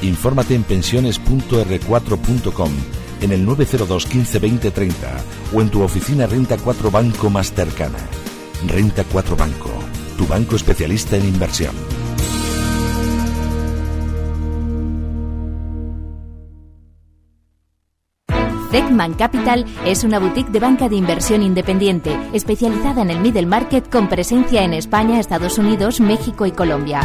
Infórmate 0.00 0.54
en 0.54 0.62
pensiones.r4.com 0.62 3.01
en 3.22 3.32
el 3.32 3.46
902 3.46 4.06
15 4.06 4.38
20 4.38 4.70
30 4.70 5.24
o 5.54 5.60
en 5.60 5.70
tu 5.70 5.82
oficina 5.82 6.26
Renta 6.26 6.56
4 6.58 6.90
Banco 6.90 7.30
más 7.30 7.52
cercana. 7.52 7.98
Renta 8.66 9.04
4 9.04 9.36
Banco, 9.36 9.70
tu 10.18 10.26
banco 10.26 10.56
especialista 10.56 11.16
en 11.16 11.26
inversión. 11.26 11.91
Techman 18.72 19.12
Capital 19.12 19.66
es 19.84 20.02
una 20.02 20.18
boutique 20.18 20.50
de 20.50 20.58
banca 20.58 20.88
de 20.88 20.96
inversión 20.96 21.42
independiente, 21.42 22.18
especializada 22.32 23.02
en 23.02 23.10
el 23.10 23.20
middle 23.20 23.44
market 23.44 23.86
con 23.92 24.08
presencia 24.08 24.64
en 24.64 24.72
España, 24.72 25.20
Estados 25.20 25.58
Unidos, 25.58 26.00
México 26.00 26.46
y 26.46 26.52
Colombia. 26.52 27.02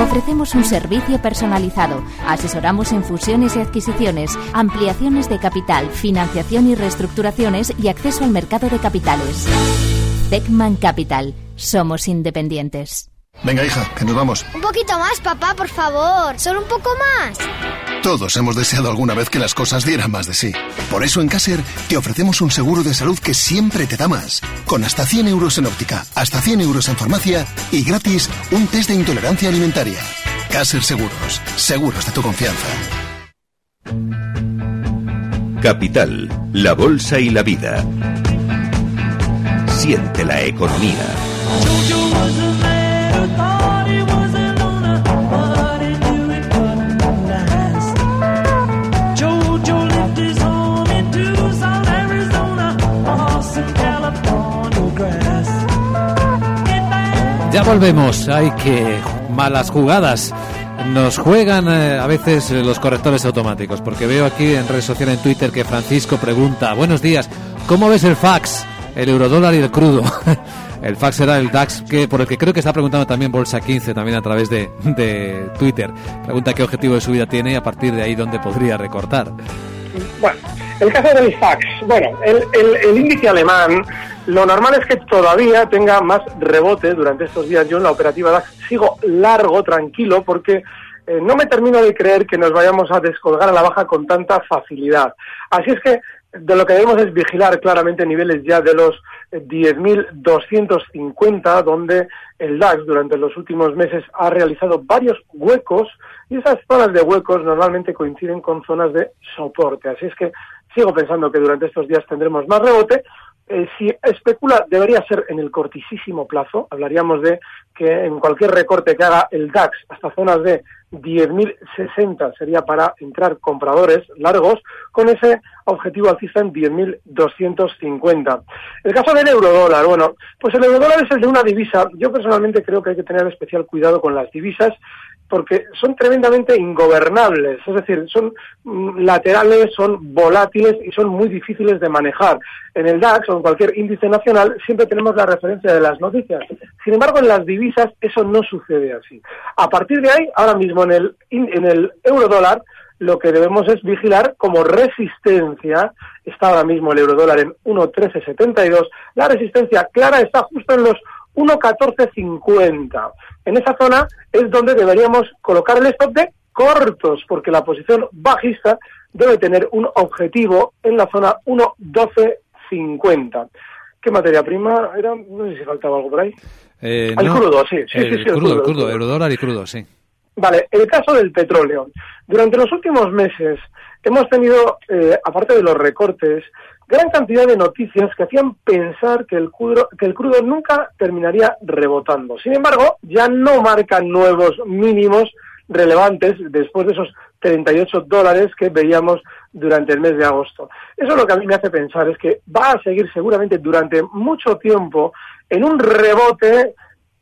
Ofrecemos 0.00 0.54
un 0.54 0.62
servicio 0.62 1.20
personalizado, 1.20 2.04
asesoramos 2.24 2.92
en 2.92 3.02
fusiones 3.02 3.56
y 3.56 3.58
adquisiciones, 3.58 4.38
ampliaciones 4.52 5.28
de 5.28 5.40
capital, 5.40 5.88
financiación 5.90 6.68
y 6.68 6.76
reestructuraciones 6.76 7.74
y 7.82 7.88
acceso 7.88 8.22
al 8.22 8.30
mercado 8.30 8.70
de 8.70 8.78
capitales. 8.78 9.44
Techman 10.30 10.76
Capital. 10.76 11.34
Somos 11.56 12.06
independientes. 12.06 13.10
Venga, 13.42 13.64
hija, 13.64 13.88
que 13.94 14.04
nos 14.04 14.14
vamos. 14.14 14.44
Un 14.52 14.60
poquito 14.60 14.98
más, 14.98 15.20
papá, 15.20 15.54
por 15.54 15.68
favor. 15.68 16.38
Solo 16.38 16.60
un 16.62 16.68
poco 16.68 16.90
más. 16.98 17.38
Todos 18.02 18.36
hemos 18.36 18.56
deseado 18.56 18.90
alguna 18.90 19.14
vez 19.14 19.30
que 19.30 19.38
las 19.38 19.54
cosas 19.54 19.84
dieran 19.84 20.10
más 20.10 20.26
de 20.26 20.34
sí. 20.34 20.52
Por 20.90 21.04
eso 21.04 21.20
en 21.20 21.28
Caser 21.28 21.60
te 21.88 21.96
ofrecemos 21.96 22.40
un 22.40 22.50
seguro 22.50 22.82
de 22.82 22.94
salud 22.94 23.18
que 23.18 23.34
siempre 23.34 23.86
te 23.86 23.96
da 23.96 24.08
más. 24.08 24.40
Con 24.66 24.84
hasta 24.84 25.06
100 25.06 25.28
euros 25.28 25.58
en 25.58 25.66
óptica, 25.66 26.04
hasta 26.14 26.40
100 26.40 26.60
euros 26.62 26.88
en 26.88 26.96
farmacia 26.96 27.46
y 27.70 27.84
gratis 27.84 28.28
un 28.50 28.66
test 28.66 28.88
de 28.88 28.96
intolerancia 28.96 29.48
alimentaria. 29.48 30.00
Caser 30.50 30.82
Seguros. 30.82 31.40
Seguros 31.56 32.06
de 32.06 32.12
tu 32.12 32.22
confianza. 32.22 32.66
Capital, 35.62 36.28
la 36.52 36.72
bolsa 36.72 37.18
y 37.18 37.30
la 37.30 37.42
vida. 37.42 37.84
Siente 39.76 40.24
la 40.24 40.42
economía. 40.42 41.06
Volvemos. 57.68 58.28
Hay 58.28 58.50
que 58.52 58.98
malas 59.28 59.70
jugadas. 59.70 60.34
Nos 60.94 61.18
juegan 61.18 61.68
eh, 61.68 61.98
a 61.98 62.06
veces 62.06 62.50
los 62.50 62.80
correctores 62.80 63.26
automáticos, 63.26 63.82
porque 63.82 64.06
veo 64.06 64.24
aquí 64.24 64.54
en 64.54 64.66
redes 64.66 64.86
sociales, 64.86 65.18
en 65.18 65.22
Twitter, 65.22 65.50
que 65.50 65.64
Francisco 65.64 66.16
pregunta, 66.16 66.72
buenos 66.72 67.02
días, 67.02 67.28
¿cómo 67.66 67.90
ves 67.90 68.04
el 68.04 68.16
fax, 68.16 68.64
el 68.96 69.10
eurodólar 69.10 69.54
y 69.54 69.58
el 69.58 69.70
crudo? 69.70 70.02
el 70.82 70.96
fax 70.96 71.16
será 71.16 71.38
el 71.38 71.50
DAX, 71.50 71.82
que 71.82 72.08
por 72.08 72.22
el 72.22 72.26
que 72.26 72.38
creo 72.38 72.54
que 72.54 72.60
está 72.60 72.72
preguntando 72.72 73.06
también 73.06 73.30
Bolsa 73.30 73.60
15, 73.60 73.92
también 73.92 74.16
a 74.16 74.22
través 74.22 74.48
de, 74.48 74.70
de 74.84 75.50
Twitter. 75.58 75.90
Pregunta 76.24 76.54
qué 76.54 76.62
objetivo 76.62 76.94
de 76.94 77.02
subida 77.02 77.26
tiene 77.26 77.52
y 77.52 77.54
a 77.56 77.62
partir 77.62 77.94
de 77.94 78.02
ahí 78.02 78.14
dónde 78.14 78.38
podría 78.38 78.78
recortar. 78.78 79.30
Bueno, 80.20 80.38
el 80.80 80.92
caso 80.92 81.14
del 81.14 81.34
fax, 81.38 81.64
bueno, 81.86 82.18
el, 82.24 82.44
el, 82.52 82.98
índice 82.98 83.28
alemán 83.28 83.82
lo 84.26 84.44
normal 84.44 84.74
es 84.78 84.86
que 84.86 84.96
todavía 84.96 85.66
tenga 85.68 86.00
más 86.02 86.20
rebote 86.38 86.92
durante 86.92 87.24
estos 87.24 87.48
días. 87.48 87.66
Yo 87.68 87.78
en 87.78 87.84
la 87.84 87.90
operativa 87.90 88.30
DAX 88.30 88.50
sigo 88.68 88.98
largo, 89.02 89.62
tranquilo, 89.62 90.22
porque 90.22 90.62
eh, 91.06 91.18
no 91.22 91.34
me 91.34 91.46
termino 91.46 91.82
de 91.82 91.94
creer 91.94 92.26
que 92.26 92.36
nos 92.36 92.52
vayamos 92.52 92.92
a 92.92 93.00
descolgar 93.00 93.48
a 93.48 93.52
la 93.52 93.62
baja 93.62 93.86
con 93.86 94.06
tanta 94.06 94.40
facilidad. 94.40 95.14
Así 95.48 95.70
es 95.70 95.80
que 95.80 96.02
de 96.32 96.56
lo 96.56 96.66
que 96.66 96.74
debemos 96.74 97.00
es 97.00 97.14
vigilar 97.14 97.58
claramente 97.58 98.04
niveles 98.04 98.42
ya 98.44 98.60
de 98.60 98.74
los 98.74 99.00
10.250, 99.32 101.62
donde 101.62 102.06
el 102.38 102.58
DAX 102.58 102.84
durante 102.84 103.16
los 103.16 103.34
últimos 103.38 103.74
meses 103.74 104.04
ha 104.12 104.28
realizado 104.28 104.82
varios 104.84 105.16
huecos 105.32 105.88
y 106.30 106.36
esas 106.36 106.58
zonas 106.70 106.92
de 106.92 107.02
huecos 107.02 107.42
normalmente 107.42 107.94
coinciden 107.94 108.40
con 108.40 108.62
zonas 108.64 108.92
de 108.92 109.12
soporte. 109.36 109.88
Así 109.88 110.06
es 110.06 110.14
que 110.14 110.32
sigo 110.74 110.92
pensando 110.92 111.32
que 111.32 111.40
durante 111.40 111.66
estos 111.66 111.88
días 111.88 112.04
tendremos 112.08 112.46
más 112.46 112.60
rebote. 112.60 113.02
Eh, 113.50 113.66
si 113.78 113.88
especula, 114.02 114.66
debería 114.68 115.02
ser 115.08 115.24
en 115.28 115.38
el 115.38 115.50
cortísimo 115.50 116.26
plazo. 116.26 116.68
Hablaríamos 116.70 117.22
de 117.22 117.40
que 117.74 118.04
en 118.04 118.20
cualquier 118.20 118.50
recorte 118.50 118.94
que 118.94 119.04
haga 119.04 119.26
el 119.30 119.50
DAX 119.50 119.74
hasta 119.88 120.14
zonas 120.14 120.42
de 120.42 120.62
10.060 120.92 122.36
sería 122.36 122.62
para 122.62 122.94
entrar 122.98 123.38
compradores 123.38 124.06
largos 124.16 124.60
con 124.92 125.08
ese 125.08 125.40
objetivo 125.64 126.10
alcista 126.10 126.40
en 126.40 126.52
10.250. 126.52 128.42
El 128.84 128.94
caso 128.94 129.14
del 129.14 129.28
euro 129.28 129.48
dólar, 129.50 129.86
bueno, 129.86 130.14
pues 130.38 130.54
el 130.54 130.64
euro 130.64 130.78
dólar 130.78 131.02
es 131.02 131.10
el 131.10 131.20
de 131.20 131.26
una 131.26 131.42
divisa. 131.42 131.88
Yo 131.94 132.12
personalmente 132.12 132.62
creo 132.62 132.82
que 132.82 132.90
hay 132.90 132.96
que 132.96 133.02
tener 133.02 133.26
especial 133.28 133.64
cuidado 133.64 134.00
con 134.00 134.14
las 134.14 134.30
divisas 134.30 134.74
porque 135.28 135.66
son 135.78 135.94
tremendamente 135.94 136.56
ingobernables, 136.56 137.60
es 137.66 137.74
decir, 137.74 138.06
son 138.08 138.32
mm, 138.64 139.00
laterales, 139.00 139.72
son 139.74 140.14
volátiles 140.14 140.76
y 140.84 140.90
son 140.92 141.08
muy 141.08 141.28
difíciles 141.28 141.80
de 141.80 141.88
manejar. 141.88 142.38
En 142.74 142.86
el 142.86 143.00
DAX 143.00 143.28
o 143.28 143.36
en 143.36 143.42
cualquier 143.42 143.76
índice 143.76 144.08
nacional 144.08 144.56
siempre 144.64 144.86
tenemos 144.86 145.14
la 145.14 145.26
referencia 145.26 145.72
de 145.72 145.80
las 145.80 146.00
noticias. 146.00 146.40
Sin 146.84 146.94
embargo, 146.94 147.18
en 147.18 147.28
las 147.28 147.44
divisas 147.44 147.88
eso 148.00 148.24
no 148.24 148.42
sucede 148.42 148.92
así. 148.92 149.20
A 149.56 149.68
partir 149.68 150.00
de 150.00 150.10
ahí, 150.10 150.28
ahora 150.34 150.54
mismo 150.54 150.84
en 150.84 150.92
el, 150.92 151.16
en 151.30 151.64
el 151.64 151.92
euro 152.04 152.28
dólar, 152.28 152.62
lo 152.98 153.18
que 153.18 153.32
debemos 153.32 153.68
es 153.68 153.82
vigilar 153.82 154.34
como 154.36 154.64
resistencia, 154.64 155.92
está 156.24 156.48
ahora 156.48 156.64
mismo 156.64 156.92
el 156.92 156.98
euro 156.98 157.14
dólar 157.14 157.40
en 157.40 157.54
1.1372, 157.64 158.88
la 159.14 159.28
resistencia 159.28 159.88
clara 159.92 160.20
está 160.20 160.42
justo 160.42 160.74
en 160.74 160.82
los 160.82 160.96
1.1450. 161.38 163.12
En 163.44 163.56
esa 163.56 163.76
zona 163.80 164.08
es 164.32 164.50
donde 164.50 164.74
deberíamos 164.74 165.30
colocar 165.40 165.78
el 165.78 165.86
stop 165.86 166.12
de 166.12 166.32
cortos, 166.52 167.24
porque 167.28 167.52
la 167.52 167.64
posición 167.64 168.06
bajista 168.12 168.78
debe 169.12 169.38
tener 169.38 169.68
un 169.72 169.88
objetivo 169.94 170.74
en 170.82 170.96
la 170.96 171.08
zona 171.10 171.36
1.1250. 171.46 173.48
¿Qué 174.00 174.10
materia 174.10 174.42
prima 174.42 174.90
era? 174.96 175.14
No 175.14 175.44
sé 175.46 175.58
si 175.58 175.64
faltaba 175.64 175.98
algo 175.98 176.10
por 176.10 176.20
ahí. 176.20 176.34
Eh, 176.80 177.14
el 177.16 177.26
no, 177.26 177.36
crudo, 177.36 177.64
sí. 177.68 177.76
sí, 177.90 177.98
el 177.98 178.10
sí, 178.10 178.16
sí, 178.22 178.28
el 178.28 178.34
crudo, 178.34 178.54
el 178.54 178.62
crudo, 178.62 178.88
el 178.90 178.96
crudo. 178.96 179.30
y 179.30 179.36
crudo, 179.36 179.66
sí. 179.66 179.84
Vale, 180.36 180.68
el 180.70 180.86
caso 180.86 181.12
del 181.14 181.32
petróleo. 181.32 181.88
Durante 182.26 182.56
los 182.56 182.70
últimos 182.70 183.10
meses 183.12 183.58
hemos 184.02 184.28
tenido, 184.28 184.78
eh, 184.88 185.18
aparte 185.24 185.54
de 185.54 185.62
los 185.62 185.74
recortes, 185.74 186.44
gran 186.88 187.10
cantidad 187.10 187.46
de 187.46 187.56
noticias 187.56 188.10
que 188.16 188.22
hacían 188.22 188.54
pensar 188.64 189.26
que 189.26 189.36
el, 189.36 189.50
crudo, 189.50 189.88
que 189.98 190.06
el 190.06 190.14
crudo 190.14 190.40
nunca 190.42 190.90
terminaría 190.98 191.56
rebotando. 191.60 192.38
Sin 192.38 192.54
embargo, 192.54 192.96
ya 193.02 193.28
no 193.28 193.60
marcan 193.60 194.08
nuevos 194.08 194.58
mínimos 194.66 195.30
relevantes 195.68 196.36
después 196.50 196.86
de 196.86 196.94
esos 196.94 197.08
38 197.40 198.04
dólares 198.06 198.48
que 198.58 198.70
veíamos 198.70 199.20
durante 199.52 199.92
el 199.92 200.00
mes 200.00 200.16
de 200.16 200.24
agosto. 200.24 200.70
Eso 200.96 201.14
lo 201.14 201.26
que 201.26 201.34
a 201.34 201.36
mí 201.36 201.46
me 201.46 201.54
hace 201.54 201.70
pensar 201.70 202.08
es 202.08 202.16
que 202.16 202.40
va 202.54 202.72
a 202.72 202.82
seguir 202.82 203.10
seguramente 203.12 203.58
durante 203.58 204.02
mucho 204.02 204.56
tiempo 204.56 205.12
en 205.50 205.64
un 205.64 205.78
rebote 205.78 206.74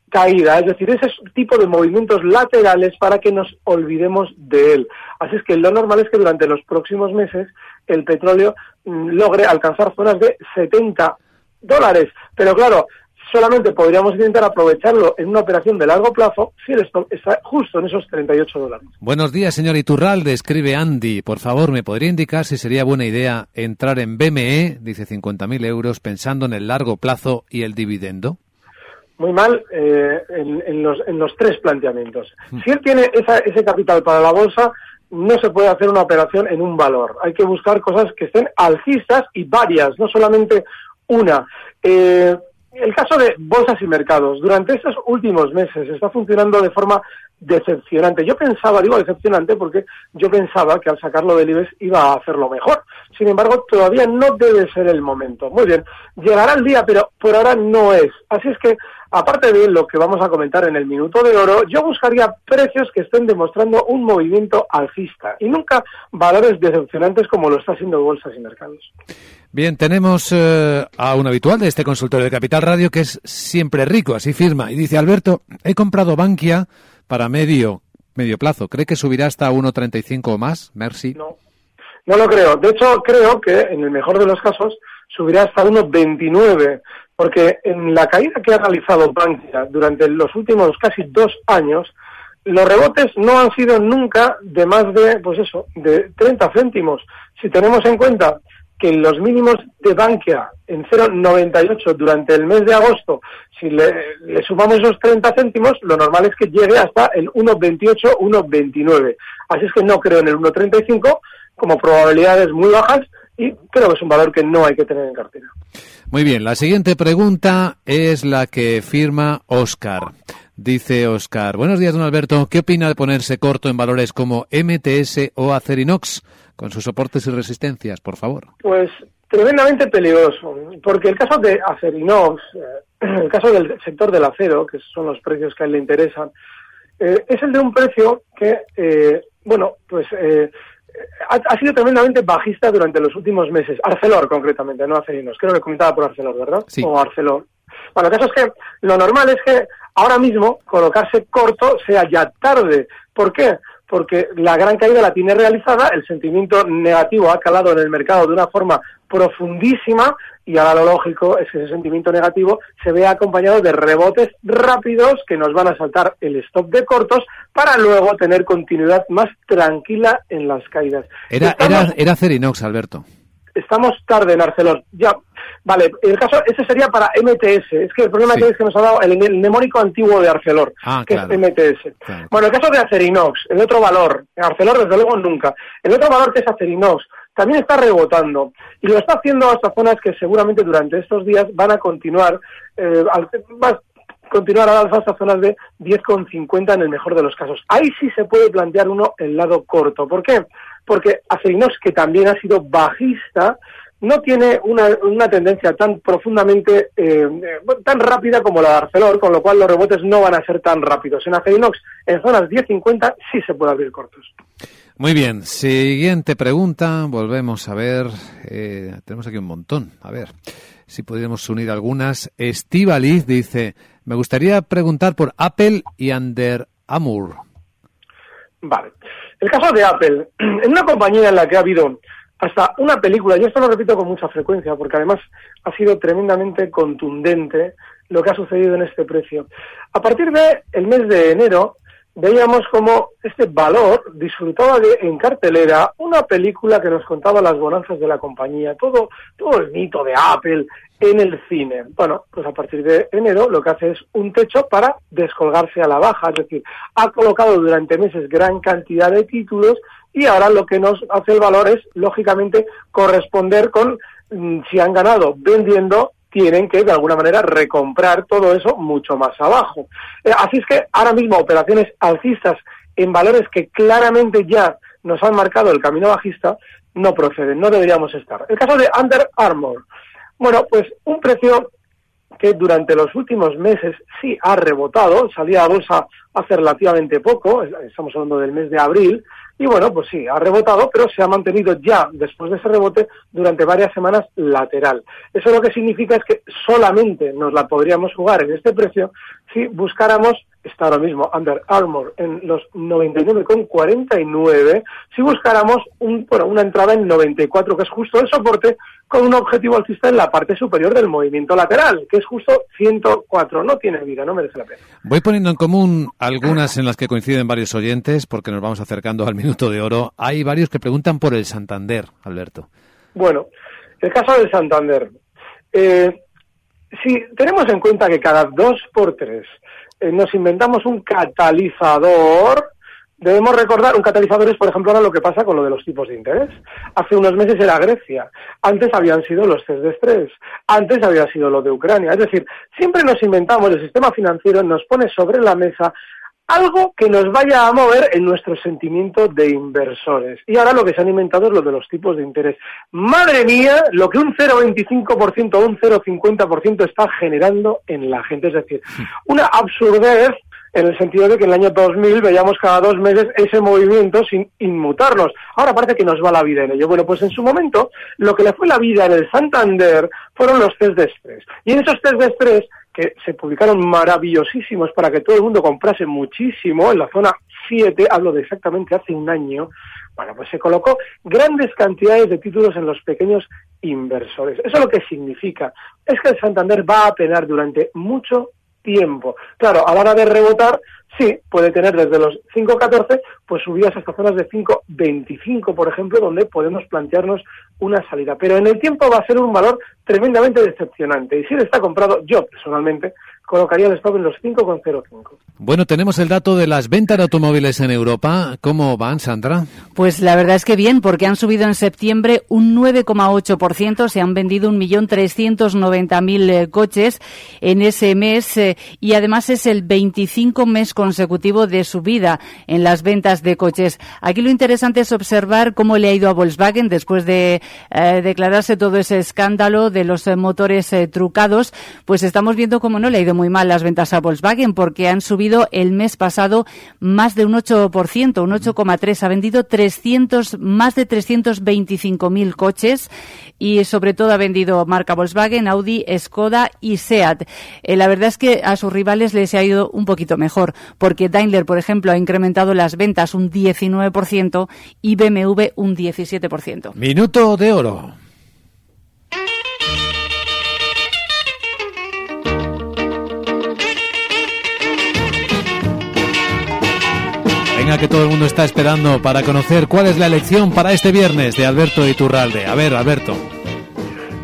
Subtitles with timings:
[0.09, 4.87] caída, es decir, ese tipo de movimientos laterales para que nos olvidemos de él.
[5.19, 7.47] Así es que lo normal es que durante los próximos meses
[7.87, 11.17] el petróleo mm, logre alcanzar zonas de 70
[11.61, 12.07] dólares.
[12.35, 12.87] Pero claro,
[13.31, 17.79] solamente podríamos intentar aprovecharlo en una operación de largo plazo si el stock está justo
[17.79, 18.87] en esos 38 dólares.
[18.99, 21.21] Buenos días, señor Iturralde, escribe Andy.
[21.21, 25.99] Por favor, ¿me podría indicar si sería buena idea entrar en BME, dice 50.000 euros,
[25.99, 28.37] pensando en el largo plazo y el dividendo?
[29.17, 32.33] Muy mal eh, en, en, los, en los tres planteamientos.
[32.63, 34.71] Si él tiene esa, ese capital para la bolsa,
[35.09, 37.17] no se puede hacer una operación en un valor.
[37.23, 40.65] Hay que buscar cosas que estén alcistas y varias, no solamente
[41.07, 41.47] una.
[41.81, 42.35] Eh,
[42.73, 47.01] el caso de bolsas y mercados, durante estos últimos meses está funcionando de forma
[47.39, 48.25] decepcionante.
[48.25, 52.49] Yo pensaba, digo decepcionante porque yo pensaba que al sacarlo del IBEX iba a hacerlo
[52.49, 52.83] mejor.
[53.17, 55.49] Sin embargo, todavía no debe ser el momento.
[55.49, 55.83] Muy bien,
[56.15, 58.11] llegará el día, pero por ahora no es.
[58.29, 58.77] Así es que,
[59.11, 62.89] aparte de lo que vamos a comentar en el minuto de oro, yo buscaría precios
[62.93, 68.33] que estén demostrando un movimiento alcista y nunca valores decepcionantes como lo está haciendo bolsas
[68.35, 68.79] y mercados.
[69.51, 73.85] Bien, tenemos eh, a un habitual de este consultorio de Capital Radio que es siempre
[73.85, 74.71] rico, así firma.
[74.71, 76.67] Y dice, Alberto, he comprado Bankia
[77.07, 77.81] para medio,
[78.15, 78.67] medio plazo.
[78.67, 80.71] ¿Cree que subirá hasta 1,35 o más?
[80.75, 81.13] Merci.
[81.13, 81.37] No,
[82.05, 82.55] no lo creo.
[82.57, 86.81] De hecho, creo que en el mejor de los casos subirá hasta 1,29,
[87.17, 91.91] porque en la caída que ha realizado Bankia durante los últimos casi dos años,
[92.45, 97.01] los rebotes no han sido nunca de más de, pues eso, de 30 céntimos.
[97.41, 98.39] Si tenemos en cuenta
[98.77, 103.19] que los mínimos de Bankia en 0,98 durante el mes de agosto,
[103.59, 109.15] si le, sumamos esos 30 céntimos, lo normal es que llegue hasta el 1,28, 1,29.
[109.49, 111.19] Así es que no creo en el 1,35
[111.55, 113.01] como probabilidades muy bajas
[113.35, 115.47] y creo que es un valor que no hay que tener en cartera.
[116.09, 120.13] Muy bien, la siguiente pregunta es la que firma Oscar.
[120.55, 122.47] Dice Oscar, buenos días, don Alberto.
[122.49, 126.23] ¿Qué opina de ponerse corto en valores como MTS o Acerinox
[126.55, 128.47] con sus soportes y resistencias, por favor?
[128.61, 128.89] Pues
[129.29, 132.61] tremendamente peligroso, porque el caso de Acerinox, eh,
[133.23, 136.31] el caso del sector del acero, que son los precios que a él le interesan,
[136.99, 140.07] eh, es el de un precio que, eh, bueno, pues
[141.29, 143.79] ha, ha, sido tremendamente bajista durante los últimos meses.
[143.83, 145.37] Arcelor, concretamente, no Acerinos.
[145.39, 146.63] Creo que comentaba por Arcelor, ¿verdad?
[146.67, 146.83] Sí.
[146.85, 147.45] O Arcelor.
[147.93, 152.31] Bueno, el caso es que lo normal es que ahora mismo colocarse corto sea ya
[152.39, 152.87] tarde.
[153.13, 153.57] ¿Por qué?
[153.87, 158.27] Porque la gran caída la tiene realizada, el sentimiento negativo ha calado en el mercado
[158.27, 160.15] de una forma profundísima
[160.45, 165.21] y ahora lo lógico es que ese sentimiento negativo se vea acompañado de rebotes rápidos
[165.27, 170.21] que nos van a saltar el stop de cortos para luego tener continuidad más tranquila
[170.29, 171.05] en las caídas.
[171.29, 171.83] Era, Estamos...
[171.85, 173.03] era, era Cerinox, Alberto.
[173.55, 174.83] estamos tarde en Arcelor.
[174.93, 175.13] Ya,
[175.65, 177.73] vale, el caso, ese sería para MTS.
[177.73, 180.29] Es que el problema que es que nos ha dado el, el mnemónico antiguo de
[180.29, 181.33] Arcelor, Ah, que claro.
[181.33, 181.93] es MTS.
[182.31, 185.53] Bueno, el caso de Acerinox, el otro valor, Arcelor desde luego nunca.
[185.83, 187.03] El otro valor que es Acerinox,
[187.37, 191.71] también está rebotando y lo está haciendo hasta zonas que seguramente durante estos días van
[191.71, 192.39] a continuar,
[192.75, 193.29] eh, al-
[193.61, 193.79] a
[194.29, 197.63] continuar al alza hasta zonas de 10,50 en el mejor de los casos.
[197.69, 200.07] Ahí sí se puede plantear uno el lado corto.
[200.07, 200.45] ¿Por qué?
[200.85, 203.57] Porque Acerinox, que también ha sido bajista,
[203.99, 209.19] no tiene una, una tendencia tan profundamente, eh, eh, tan rápida como la de Arcelor,
[209.19, 211.25] con lo cual los rebotes no van a ser tan rápidos.
[211.25, 214.33] En Acerinox, en zonas 10.50, sí se puede abrir cortos.
[214.99, 217.05] Muy bien, siguiente pregunta.
[217.07, 218.07] Volvemos a ver.
[218.49, 219.91] eh, tenemos aquí un montón.
[220.01, 220.29] A ver
[220.87, 222.31] si podríamos unir algunas.
[222.35, 227.35] Estivaliz dice: Me gustaría preguntar por Apple y Under Armour.
[228.61, 228.93] Vale.
[229.39, 231.99] El caso de Apple, en una compañía en la que ha habido
[232.39, 235.19] hasta una película, y esto lo repito con mucha frecuencia, porque además
[235.63, 237.75] ha sido tremendamente contundente
[238.09, 239.47] lo que ha sucedido en este precio.
[239.93, 241.77] A partir del el mes de enero,
[242.19, 247.99] veíamos como este valor disfrutaba de en cartelera una película que nos contaba las bonanzas
[247.99, 250.65] de la compañía, todo, todo el mito de Apple
[250.99, 251.83] en el cine.
[251.95, 255.87] Bueno, pues a partir de enero lo que hace es un techo para descolgarse a
[255.87, 256.63] la baja, es decir,
[256.95, 259.75] ha colocado durante meses gran cantidad de títulos
[260.11, 263.99] y ahora lo que nos hace el valor es, lógicamente, corresponder con
[264.31, 269.39] mm, si han ganado vendiendo tienen que de alguna manera recomprar todo eso mucho más
[269.39, 269.87] abajo.
[270.23, 272.57] Eh, así es que ahora mismo operaciones alcistas
[272.95, 276.57] en valores que claramente ya nos han marcado el camino bajista
[276.95, 278.45] no proceden, no deberíamos estar.
[278.49, 279.85] El caso de Under Armour.
[280.37, 281.71] Bueno, pues un precio
[282.37, 288.13] que durante los últimos meses sí ha rebotado, salía a bolsa hace relativamente poco, estamos
[288.15, 289.23] hablando del mes de abril,
[289.59, 293.07] y bueno, pues sí, ha rebotado, pero se ha mantenido ya después de ese rebote
[293.31, 295.03] durante varias semanas lateral.
[295.33, 299.11] Eso lo que significa es que solamente nos la podríamos jugar en este precio
[299.57, 304.83] si buscáramos, está ahora mismo Under Armour en los 99,49,
[305.15, 309.33] si buscáramos un, bueno, una entrada en 94, que es justo el soporte, con un
[309.33, 313.63] objetivo alcista en la parte superior del movimiento lateral, que es justo 104.
[313.63, 314.79] No tiene vida, no merece la pena.
[315.03, 319.25] Voy poniendo en común algunas en las que coinciden varios oyentes, porque nos vamos acercando
[319.25, 320.13] al minuto de oro.
[320.17, 322.67] Hay varios que preguntan por el Santander, Alberto.
[323.13, 323.47] Bueno,
[324.01, 325.09] el caso del Santander.
[325.71, 326.23] Eh,
[327.03, 329.45] si tenemos en cuenta que cada dos por tres
[329.99, 332.71] eh, nos inventamos un catalizador,
[333.17, 335.83] debemos recordar, un catalizador es, por ejemplo, ahora lo que pasa con lo de los
[335.83, 336.49] tipos de interés.
[336.95, 338.29] Hace unos meses era Grecia,
[338.61, 340.31] antes habían sido los test de estrés,
[340.67, 342.11] antes había sido lo de Ucrania.
[342.11, 342.45] Es decir,
[342.77, 345.93] siempre nos inventamos, el sistema financiero nos pone sobre la mesa
[346.47, 350.39] algo que nos vaya a mover en nuestro sentimiento de inversores.
[350.47, 352.55] Y ahora lo que se han inventado es lo de los tipos de interés.
[352.91, 358.47] Madre mía, lo que un 0,25% o un 0,50% está generando en la gente.
[358.47, 358.81] Es decir,
[359.25, 360.31] una absurdez
[360.73, 364.23] en el sentido de que en el año 2000 veíamos cada dos meses ese movimiento
[364.23, 365.33] sin inmutarnos.
[365.55, 366.87] Ahora parece que nos va la vida en ello.
[366.87, 370.59] Bueno, pues en su momento lo que le fue la vida en el Santander fueron
[370.59, 371.43] los test de estrés.
[371.65, 375.61] Y en esos test de estrés que se publicaron maravillosísimos para que todo el mundo
[375.61, 377.31] comprase muchísimo en la zona
[377.67, 379.69] 7, hablo de exactamente hace un año,
[380.15, 383.47] bueno, pues se colocó grandes cantidades de títulos en los pequeños
[383.81, 384.59] inversores.
[384.63, 385.71] Eso lo que significa
[386.03, 388.49] es que el Santander va a penar durante mucho
[388.87, 389.35] tiempo.
[389.57, 390.79] Claro, a la hora de rebotar,
[391.19, 396.45] sí, puede tener desde los 5.14, pues subidas hasta zonas de 5.25, por ejemplo, donde
[396.45, 397.43] podemos plantearnos
[397.79, 398.37] una salida.
[398.37, 401.37] Pero en el tiempo va a ser un valor tremendamente decepcionante.
[401.37, 403.13] Y si él está comprado, yo personalmente
[403.47, 405.23] colocaría el stop en los 5,05.
[405.57, 408.57] Bueno, tenemos el dato de las ventas de automóviles en Europa.
[408.61, 409.65] ¿Cómo van, Sandra?
[409.95, 414.35] Pues la verdad es que bien, porque han subido en septiembre un 9,8%, se han
[414.35, 417.19] vendido 1.390.000 eh, coches
[417.61, 423.01] en ese mes eh, y además es el 25 mes consecutivo de subida en las
[423.01, 423.99] ventas de coches.
[424.21, 428.77] Aquí lo interesante es observar cómo le ha ido a Volkswagen después de eh, declararse
[428.77, 431.73] todo ese escándalo de los eh, motores eh, trucados,
[432.05, 435.07] pues estamos viendo cómo no le ha ido muy mal las ventas a Volkswagen porque
[435.07, 436.65] han subido el mes pasado
[436.99, 439.23] más de un 8%, un 8,3.
[439.23, 443.09] Ha vendido 300, más de 325.000 coches
[443.57, 447.43] y sobre todo ha vendido marca Volkswagen, Audi, Skoda y Seat.
[447.83, 451.29] Eh, la verdad es que a sus rivales les ha ido un poquito mejor porque
[451.29, 454.67] Daimler, por ejemplo, ha incrementado las ventas un 19%
[455.01, 456.95] y BMW un 17%.
[456.95, 458.26] Minuto de oro.
[467.95, 471.55] Que todo el mundo está esperando para conocer cuál es la elección para este viernes
[471.55, 472.67] de Alberto Iturralde.
[472.67, 473.33] A ver, Alberto.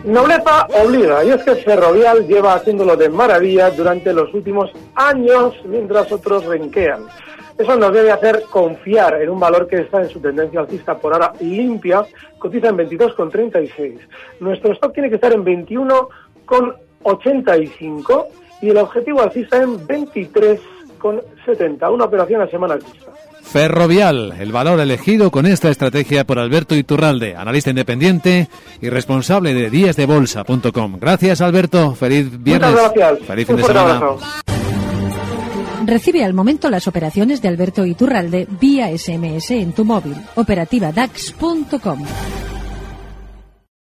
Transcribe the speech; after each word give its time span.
Nobleza 0.06 0.66
obliga, 0.84 1.24
y 1.24 1.30
es 1.30 1.44
que 1.44 1.54
Ferrovial 1.58 2.26
lleva 2.26 2.56
haciéndolo 2.56 2.96
de 2.96 3.10
maravilla 3.10 3.70
durante 3.70 4.12
los 4.12 4.34
últimos 4.34 4.72
años 4.96 5.54
mientras 5.66 6.12
otros 6.12 6.46
renquean. 6.46 7.06
Eso 7.56 7.76
nos 7.76 7.94
debe 7.94 8.12
hacer 8.12 8.42
confiar 8.50 9.22
en 9.22 9.30
un 9.30 9.40
valor 9.40 9.68
que 9.68 9.82
está 9.82 10.02
en 10.02 10.10
su 10.10 10.20
tendencia 10.20 10.62
alcista 10.62 10.98
por 10.98 11.14
ahora 11.14 11.32
limpia, 11.40 12.04
cotiza 12.40 12.70
en 12.70 12.78
22,36. 12.78 14.00
Nuestro 14.40 14.74
stock 14.74 14.92
tiene 14.94 15.10
que 15.10 15.16
estar 15.16 15.32
en 15.32 15.46
21,85 15.46 18.26
y 18.62 18.70
el 18.70 18.78
objetivo 18.78 19.22
alcista 19.22 19.62
en 19.62 19.78
23,70. 19.86 21.94
Una 21.94 22.06
operación 22.06 22.42
a 22.42 22.48
semana 22.48 22.74
alcista. 22.74 23.12
Ferrovial, 23.44 24.34
el 24.40 24.52
valor 24.52 24.80
elegido 24.80 25.30
con 25.30 25.46
esta 25.46 25.70
estrategia 25.70 26.26
por 26.26 26.40
Alberto 26.40 26.76
Iturralde, 26.76 27.36
analista 27.36 27.70
independiente 27.70 28.48
y 28.82 28.90
responsable 28.90 29.54
de 29.54 29.70
díasdebolsa.com. 29.70 30.98
Gracias, 31.00 31.42
Alberto. 31.42 31.94
Feliz 31.94 32.42
viernes. 32.42 32.72
Muchas 32.72 32.94
gracias. 32.94 33.28
Feliz 33.28 33.48
fin 33.48 33.56
de 33.58 33.64
semana. 33.64 34.02
Recibe 35.86 36.24
al 36.24 36.34
momento 36.34 36.70
las 36.70 36.88
operaciones 36.88 37.42
de 37.42 37.50
Alberto 37.50 37.86
Iturralde 37.86 38.48
vía 38.60 38.98
SMS 38.98 39.52
en 39.52 39.74
tu 39.74 39.84
móvil. 39.84 40.16
Operativa 40.36 40.92
DAX.com. 40.92 42.00